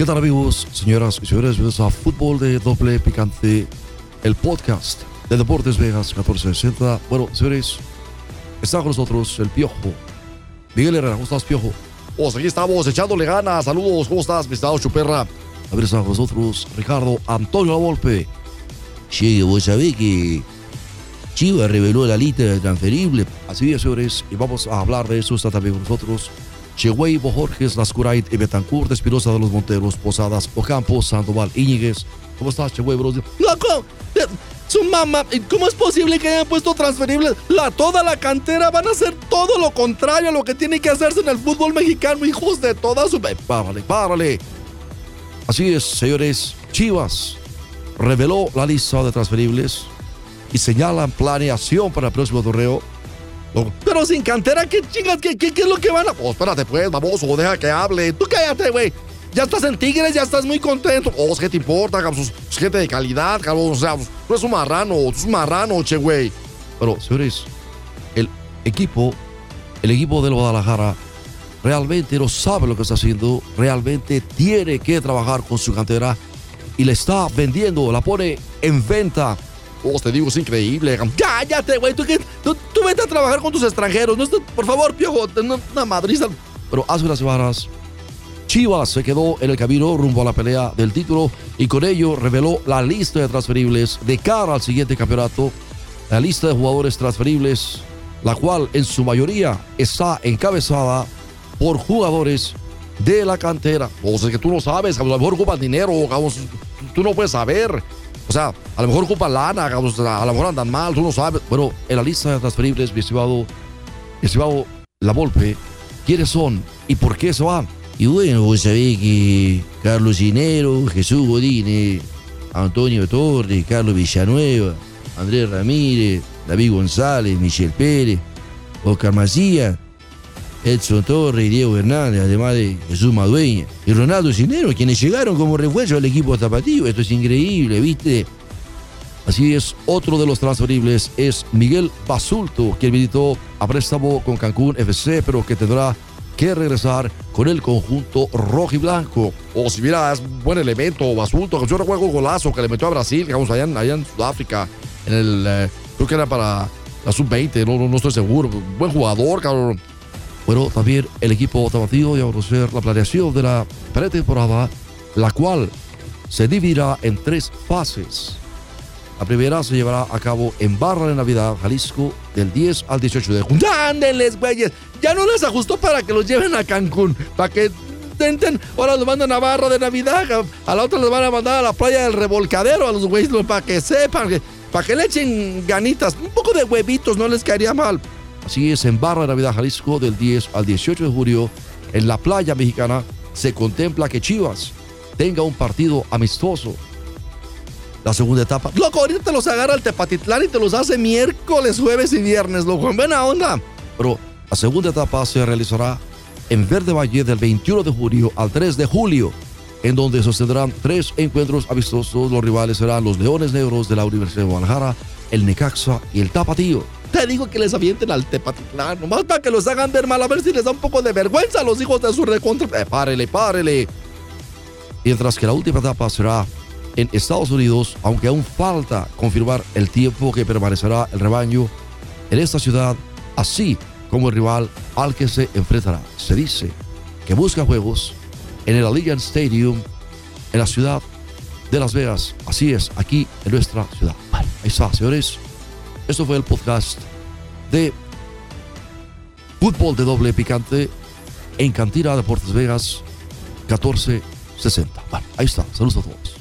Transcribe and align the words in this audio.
¿Qué 0.00 0.06
tal 0.06 0.16
amigos, 0.16 0.66
señoras 0.72 1.20
y 1.22 1.26
señores? 1.26 1.58
Bienvenidos 1.58 1.78
a 1.80 1.90
Fútbol 1.90 2.38
de 2.38 2.58
Doble 2.58 2.98
Picante, 3.00 3.66
el 4.24 4.34
podcast 4.34 5.02
de 5.28 5.36
Deportes 5.36 5.76
Vegas 5.76 6.16
1460. 6.16 6.98
Bueno, 7.10 7.28
señores, 7.34 7.76
está 8.62 8.78
con 8.78 8.86
nosotros 8.86 9.38
el 9.40 9.50
Piojo. 9.50 9.92
Miguel 10.74 10.94
Herrera, 10.94 11.12
¿cómo 11.12 11.24
estás, 11.24 11.44
Piojo? 11.44 11.70
Pues 12.16 12.34
aquí 12.34 12.46
estamos 12.46 12.86
echándole 12.86 13.26
ganas. 13.26 13.66
Saludos, 13.66 14.08
¿cómo 14.08 14.22
estás, 14.22 14.48
mi 14.48 14.54
estado 14.54 14.78
Chuperra? 14.78 15.20
A 15.20 15.74
ver, 15.76 15.84
está 15.84 15.98
con 15.98 16.08
nosotros 16.08 16.66
Ricardo 16.78 17.18
Antonio 17.26 17.78
Volpe. 17.78 18.26
Che, 19.10 19.42
vos 19.42 19.64
sabés 19.64 19.94
que 19.96 20.42
Chivas 21.34 21.70
reveló 21.70 22.06
la 22.06 22.16
lista 22.16 22.44
de 22.44 22.58
transferible. 22.58 23.26
Así 23.48 23.70
es, 23.74 23.82
señores, 23.82 24.24
y 24.30 24.36
vamos 24.36 24.66
a 24.66 24.80
hablar 24.80 25.06
de 25.08 25.18
eso. 25.18 25.34
Está 25.34 25.50
también 25.50 25.74
con 25.74 25.82
nosotros 25.82 26.30
Chehuey, 26.80 27.18
Bojorges, 27.18 27.76
Lascurait 27.76 28.32
y 28.32 28.38
Betancourt, 28.38 28.90
Espirosa 28.90 29.30
de 29.32 29.38
los 29.38 29.50
Monteros, 29.50 29.96
Posadas, 29.96 30.48
Ocampo, 30.54 31.02
Sandoval, 31.02 31.50
Íñiguez. 31.54 32.06
¿Cómo 32.38 32.48
estás, 32.48 32.72
Chehuey, 32.72 32.96
bro? 32.96 33.12
¡Loco! 33.38 33.84
Eh, 34.14 34.24
Su 34.66 34.82
mamá, 34.84 35.26
¿cómo 35.50 35.68
es 35.68 35.74
posible 35.74 36.18
que 36.18 36.28
hayan 36.28 36.46
puesto 36.46 36.72
transferibles? 36.72 37.34
La, 37.48 37.70
toda 37.70 38.02
la 38.02 38.16
cantera 38.16 38.70
van 38.70 38.88
a 38.88 38.92
hacer 38.92 39.14
todo 39.28 39.58
lo 39.58 39.72
contrario 39.72 40.30
a 40.30 40.32
lo 40.32 40.42
que 40.42 40.54
tiene 40.54 40.80
que 40.80 40.88
hacerse 40.88 41.20
en 41.20 41.28
el 41.28 41.36
fútbol 41.36 41.74
mexicano, 41.74 42.24
hijos 42.24 42.62
de 42.62 42.74
toda 42.74 43.06
su... 43.08 43.20
Párale, 43.20 43.82
párale. 43.82 44.38
Así 45.46 45.74
es, 45.74 45.84
señores. 45.84 46.54
Chivas 46.72 47.36
reveló 47.98 48.46
la 48.54 48.64
lista 48.64 49.02
de 49.02 49.12
transferibles 49.12 49.82
y 50.50 50.56
señalan 50.56 51.10
planeación 51.10 51.92
para 51.92 52.06
el 52.06 52.12
próximo 52.14 52.42
torneo. 52.42 52.80
Pero 53.84 54.06
sin 54.06 54.22
cantera, 54.22 54.66
¿qué 54.66 54.80
chingas? 54.90 55.18
¿Qué, 55.18 55.36
qué, 55.36 55.52
qué 55.52 55.62
es 55.62 55.68
lo 55.68 55.76
que 55.76 55.90
van 55.90 56.08
a...? 56.08 56.12
Oh, 56.22 56.30
espérate, 56.30 56.64
pues, 56.64 56.90
baboso, 56.90 57.36
deja 57.36 57.56
que 57.58 57.70
hable. 57.70 58.12
Tú 58.12 58.26
cállate, 58.30 58.70
güey. 58.70 58.92
Ya 59.32 59.44
estás 59.44 59.62
en 59.64 59.76
Tigres, 59.76 60.14
ya 60.14 60.22
estás 60.22 60.44
muy 60.44 60.58
contento. 60.58 61.12
Oh, 61.16 61.36
¿qué 61.36 61.48
te 61.48 61.56
importa, 61.56 61.98
cabrón? 62.02 62.24
Sos- 62.24 62.32
sos 62.48 62.58
gente 62.58 62.78
de 62.78 62.88
calidad, 62.88 63.40
cabrón. 63.40 63.72
O 63.72 63.74
sea, 63.74 63.96
tú 63.96 64.34
eres 64.34 64.42
un 64.44 64.50
marrano, 64.52 64.94
tú 64.94 65.08
eres 65.10 65.24
un 65.24 65.30
marrano, 65.32 65.82
che, 65.82 65.96
güey. 65.96 66.32
Pero, 66.78 67.00
señores, 67.00 67.44
el 68.14 68.28
equipo, 68.64 69.12
el 69.82 69.90
equipo 69.92 70.22
del 70.22 70.34
Guadalajara 70.34 70.94
realmente 71.62 72.18
no 72.18 72.28
sabe 72.28 72.66
lo 72.66 72.74
que 72.74 72.82
está 72.82 72.94
haciendo, 72.94 73.42
realmente 73.56 74.20
tiene 74.20 74.78
que 74.78 75.00
trabajar 75.00 75.42
con 75.42 75.58
su 75.58 75.74
cantera 75.74 76.16
y 76.76 76.84
le 76.84 76.92
está 76.92 77.28
vendiendo, 77.36 77.92
la 77.92 78.00
pone 78.00 78.38
en 78.62 78.86
venta. 78.86 79.36
Oh, 79.84 79.98
te 79.98 80.12
digo, 80.12 80.28
es 80.28 80.36
increíble, 80.36 80.96
cabrón. 80.96 81.14
Cállate, 81.16 81.78
güey. 81.78 81.94
Tú, 81.94 82.04
tú, 82.42 82.54
tú 82.74 82.84
vete 82.84 83.02
a 83.02 83.06
trabajar 83.06 83.40
con 83.40 83.52
tus 83.52 83.62
extranjeros. 83.62 84.16
No 84.18 84.26
por 84.54 84.66
favor, 84.66 84.94
piojo, 84.94 85.26
no, 85.42 85.58
una 85.72 85.84
madriza. 85.84 86.28
Pero 86.70 86.84
hace 86.86 87.04
unas 87.04 87.18
semanas, 87.18 87.68
Chivas 88.46 88.88
se 88.90 89.02
quedó 89.02 89.36
en 89.40 89.50
el 89.50 89.56
camino 89.56 89.96
rumbo 89.96 90.22
a 90.22 90.24
la 90.24 90.32
pelea 90.32 90.72
del 90.76 90.92
título 90.92 91.30
y 91.56 91.66
con 91.68 91.84
ello 91.84 92.16
reveló 92.16 92.60
la 92.66 92.82
lista 92.82 93.20
de 93.20 93.28
transferibles 93.28 93.98
de 94.06 94.18
cara 94.18 94.54
al 94.54 94.60
siguiente 94.60 94.96
campeonato. 94.96 95.50
La 96.10 96.18
lista 96.20 96.48
de 96.48 96.54
jugadores 96.54 96.98
transferibles, 96.98 97.80
la 98.24 98.34
cual 98.34 98.68
en 98.72 98.84
su 98.84 99.04
mayoría 99.04 99.58
está 99.78 100.20
encabezada 100.24 101.06
por 101.58 101.78
jugadores 101.78 102.54
de 102.98 103.24
la 103.24 103.38
cantera. 103.38 103.88
O 104.02 104.18
sea, 104.18 104.30
que 104.30 104.38
tú 104.38 104.50
no 104.52 104.60
sabes. 104.60 104.98
A 104.98 105.04
lo 105.04 105.16
mejor 105.16 105.34
ocupan 105.34 105.58
dinero. 105.60 105.92
Tú- 106.08 106.32
Tú 106.94 107.02
no 107.04 107.12
puedes 107.14 107.30
saber. 107.30 107.82
O 108.30 108.32
sea, 108.32 108.54
a 108.76 108.82
lo 108.82 108.86
mejor 108.86 109.02
ocupan 109.02 109.34
lana, 109.34 109.66
A 109.66 109.70
lo 109.70 110.32
mejor 110.32 110.46
andan 110.46 110.70
mal, 110.70 110.94
tú 110.94 111.02
no 111.02 111.10
sabes. 111.10 111.42
Bueno, 111.50 111.72
en 111.88 111.96
la 111.96 112.02
lista 112.04 112.30
de 112.30 112.38
transferibles, 112.38 112.94
mi 112.94 113.00
estimado 113.00 113.44
La 115.00 115.12
Volpe, 115.12 115.56
¿quiénes 116.06 116.28
son 116.28 116.62
y 116.86 116.94
por 116.94 117.16
qué 117.16 117.32
se 117.32 117.42
van? 117.42 117.66
Y 117.98 118.06
bueno, 118.06 118.42
vos 118.42 118.60
sabés 118.60 118.98
que 118.98 119.64
Carlos 119.82 120.18
Cinero, 120.18 120.86
Jesús 120.86 121.26
Godínez, 121.26 122.02
Antonio 122.52 123.08
Torres, 123.08 123.64
Carlos 123.68 123.96
Villanueva, 123.96 124.76
Andrés 125.18 125.50
Ramírez, 125.50 126.22
David 126.46 126.70
González, 126.70 127.36
Michel 127.36 127.72
Pérez, 127.72 128.20
Oscar 128.84 129.12
Macías, 129.12 129.76
Edson 130.64 131.02
Torres 131.02 131.46
y 131.46 131.48
Diego 131.48 131.76
Hernández, 131.76 132.20
además 132.22 132.54
de 132.54 132.76
Jesús 132.88 133.12
Madueña 133.12 133.66
y 133.86 133.92
Ronaldo 133.92 134.32
Cinero, 134.32 134.72
quienes 134.74 135.00
llegaron 135.00 135.36
como 135.36 135.56
refuerzo 135.56 135.96
al 135.96 136.04
equipo 136.04 136.36
tapatío. 136.36 136.86
Esto 136.86 137.00
es 137.00 137.10
increíble, 137.10 137.80
¿viste? 137.80 138.26
Así 139.26 139.54
es, 139.54 139.76
otro 139.86 140.18
de 140.18 140.26
los 140.26 140.40
transferibles 140.40 141.12
es 141.16 141.46
Miguel 141.52 141.90
Basulto, 142.06 142.76
quien 142.80 142.92
militó 142.92 143.36
a 143.58 143.66
préstamo 143.66 144.22
con 144.24 144.36
Cancún 144.36 144.74
FC, 144.76 145.22
pero 145.22 145.44
que 145.44 145.56
tendrá 145.56 145.94
que 146.36 146.54
regresar 146.54 147.12
con 147.32 147.48
el 147.48 147.60
conjunto 147.60 148.28
rojo 148.32 148.74
y 148.74 148.78
blanco. 148.78 149.32
O 149.54 149.68
si 149.68 149.82
mira, 149.82 150.12
es 150.12 150.22
buen 150.42 150.58
elemento, 150.58 151.14
basulto. 151.14 151.64
Yo 151.66 151.76
recuerdo 151.76 152.06
un 152.06 152.12
golazo 152.12 152.52
que 152.52 152.62
le 152.62 152.68
metió 152.68 152.86
a 152.86 152.90
Brasil, 152.90 153.26
digamos, 153.26 153.50
allá 153.50 153.64
en, 153.64 153.76
allá 153.76 153.94
en 153.94 154.06
Sudáfrica. 154.06 154.66
En 155.06 155.12
el, 155.12 155.44
eh, 155.46 155.70
creo 155.96 156.08
que 156.08 156.14
era 156.14 156.26
para 156.26 156.66
la 157.04 157.12
sub-20, 157.12 157.66
no, 157.66 157.78
no, 157.78 157.88
no 157.88 157.96
estoy 157.96 158.12
seguro. 158.12 158.48
Buen 158.78 158.90
jugador, 158.90 159.42
cabrón. 159.42 159.80
Bueno, 160.52 160.68
también 160.68 161.06
el 161.20 161.30
equipo 161.30 161.70
tapatío 161.70 162.16
ya 162.16 162.24
a 162.24 162.26
conocer 162.26 162.72
la 162.72 162.80
planeación 162.80 163.32
de 163.32 163.44
la 163.44 163.64
pretemporada, 163.94 164.68
la 165.14 165.30
cual 165.30 165.70
se 166.28 166.48
dividirá 166.48 166.98
en 167.02 167.16
tres 167.22 167.52
fases. 167.68 168.34
La 169.20 169.24
primera 169.24 169.62
se 169.62 169.76
llevará 169.76 170.08
a 170.10 170.18
cabo 170.18 170.52
en 170.58 170.76
Barra 170.76 171.06
de 171.06 171.14
Navidad, 171.14 171.54
Jalisco, 171.62 172.12
del 172.34 172.52
10 172.52 172.86
al 172.88 172.98
18 172.98 173.32
de 173.32 173.42
junio. 173.42 173.68
Ándenles, 173.72 174.40
güeyes. 174.40 174.72
Ya 175.00 175.14
no 175.14 175.24
les 175.24 175.44
ajustó 175.44 175.76
para 175.76 176.02
que 176.02 176.12
los 176.12 176.26
lleven 176.26 176.52
a 176.56 176.64
Cancún. 176.64 177.14
Para 177.36 177.48
que 177.48 177.70
intenten. 178.10 178.60
Ahora 178.76 178.96
los 178.96 179.06
mandan 179.06 179.30
a 179.30 179.38
Barra 179.38 179.68
de 179.68 179.78
Navidad. 179.78 180.44
A 180.66 180.74
la 180.74 180.82
otra 180.82 180.98
los 180.98 181.12
van 181.12 181.22
a 181.22 181.30
mandar 181.30 181.60
a 181.60 181.62
la 181.62 181.72
playa 181.72 182.02
del 182.02 182.14
revolcadero 182.14 182.88
a 182.88 182.92
los 182.92 183.06
güeyes. 183.06 183.30
Para 183.46 183.64
que 183.64 183.80
sepan. 183.80 184.42
Para 184.72 184.84
que 184.84 184.96
le 184.96 185.04
echen 185.04 185.64
ganitas. 185.68 186.16
Un 186.20 186.30
poco 186.30 186.52
de 186.52 186.64
huevitos 186.64 187.16
no 187.16 187.28
les 187.28 187.44
caería 187.44 187.72
mal. 187.72 188.00
Así 188.50 188.72
es, 188.72 188.84
en 188.84 188.98
Barra 188.98 189.20
de 189.20 189.28
Navidad, 189.28 189.54
Jalisco, 189.54 190.00
del 190.00 190.18
10 190.18 190.50
al 190.54 190.66
18 190.66 191.04
de 191.04 191.10
julio, 191.10 191.48
en 191.92 192.08
la 192.08 192.18
playa 192.18 192.56
mexicana, 192.56 193.04
se 193.32 193.54
contempla 193.54 194.08
que 194.08 194.20
Chivas 194.20 194.72
tenga 195.16 195.42
un 195.42 195.54
partido 195.54 196.04
amistoso. 196.10 196.74
La 198.02 198.12
segunda 198.12 198.42
etapa, 198.42 198.72
Loco, 198.74 198.98
ahorita 198.98 199.20
te 199.20 199.30
los 199.30 199.46
agarra 199.46 199.74
el 199.74 199.82
Tepatitlán 199.82 200.46
y 200.46 200.48
te 200.48 200.58
los 200.58 200.74
hace 200.74 200.98
miércoles, 200.98 201.78
jueves 201.78 202.12
y 202.12 202.20
viernes, 202.20 202.64
loco. 202.64 202.90
En 202.90 202.96
buena 202.96 203.24
onda. 203.24 203.60
pero 203.96 204.18
la 204.50 204.56
segunda 204.56 204.90
etapa 204.90 205.24
se 205.26 205.46
realizará 205.46 206.00
en 206.48 206.68
Verde 206.68 206.92
Valle 206.92 207.22
del 207.22 207.38
21 207.38 207.84
de 207.84 207.92
julio 207.92 208.32
al 208.34 208.50
3 208.50 208.76
de 208.76 208.84
julio, 208.84 209.30
en 209.84 209.94
donde 209.94 210.24
sostendrán 210.24 210.72
tres 210.82 211.14
encuentros 211.16 211.68
amistosos. 211.70 212.32
Los 212.32 212.42
rivales 212.42 212.78
serán 212.78 213.04
los 213.04 213.16
Leones 213.16 213.52
Negros 213.52 213.88
de 213.88 213.94
la 213.94 214.04
Universidad 214.04 214.42
de 214.42 214.50
Guadalajara, 214.50 214.96
el 215.30 215.46
Necaxa 215.46 216.00
y 216.12 216.20
el 216.20 216.30
Tapatío. 216.30 216.84
Te 217.12 217.26
digo 217.26 217.50
que 217.50 217.58
les 217.58 217.74
avienten 217.74 218.10
al 218.10 218.24
Tepatitlán. 218.26 219.00
Nomás 219.00 219.24
para 219.24 219.42
que 219.42 219.50
los 219.50 219.66
hagan 219.66 219.90
ver 219.90 220.06
mal. 220.06 220.22
A 220.22 220.28
ver 220.28 220.42
si 220.42 220.52
les 220.52 220.64
da 220.64 220.70
un 220.70 220.78
poco 220.78 221.02
de 221.02 221.12
vergüenza 221.12 221.60
a 221.60 221.64
los 221.64 221.80
hijos 221.80 222.00
de 222.00 222.12
su 222.12 222.24
recontra. 222.24 222.80
Eh, 222.80 222.86
párele, 222.86 223.26
párele. 223.26 223.88
Mientras 225.04 225.38
que 225.38 225.46
la 225.46 225.52
última 225.52 225.80
etapa 225.80 226.08
será 226.10 226.46
en 226.96 227.08
Estados 227.12 227.50
Unidos, 227.50 227.96
aunque 228.02 228.28
aún 228.28 228.44
falta 228.44 229.08
confirmar 229.16 229.62
el 229.74 229.90
tiempo 229.90 230.32
que 230.32 230.44
permanecerá 230.44 231.08
el 231.12 231.20
rebaño 231.20 231.68
en 232.30 232.38
esta 232.38 232.58
ciudad, 232.58 232.96
así 233.36 233.78
como 234.10 234.28
el 234.28 234.34
rival 234.34 234.68
al 234.96 235.14
que 235.14 235.28
se 235.28 235.48
enfrentará. 235.54 236.00
Se 236.16 236.34
dice 236.34 236.70
que 237.26 237.34
busca 237.34 237.64
juegos 237.64 238.12
en 238.66 238.76
el 238.76 238.86
Allegiant 238.86 239.20
Stadium 239.20 239.80
en 240.52 240.60
la 240.60 240.66
ciudad 240.66 241.00
de 241.70 241.80
Las 241.80 241.94
Vegas. 241.94 242.34
Así 242.46 242.72
es, 242.72 242.90
aquí 242.96 243.26
en 243.44 243.52
nuestra 243.52 243.86
ciudad. 243.98 244.14
Bueno, 244.30 244.46
ahí 244.62 244.68
está, 244.68 244.92
señores. 244.92 245.38
Esto 246.10 246.26
fue 246.26 246.36
el 246.36 246.42
podcast 246.42 246.98
de 247.70 247.92
Fútbol 249.60 249.94
de 249.94 250.02
Doble 250.02 250.32
Picante 250.32 250.90
en 251.56 251.70
Cantina 251.70 252.16
Deportes 252.16 252.52
Vegas 252.52 253.02
1460. 253.68 255.04
Bueno, 255.08 255.26
ahí 255.36 255.46
está. 255.46 255.64
Saludos 255.72 255.98
a 255.98 256.02
todos. 256.02 256.39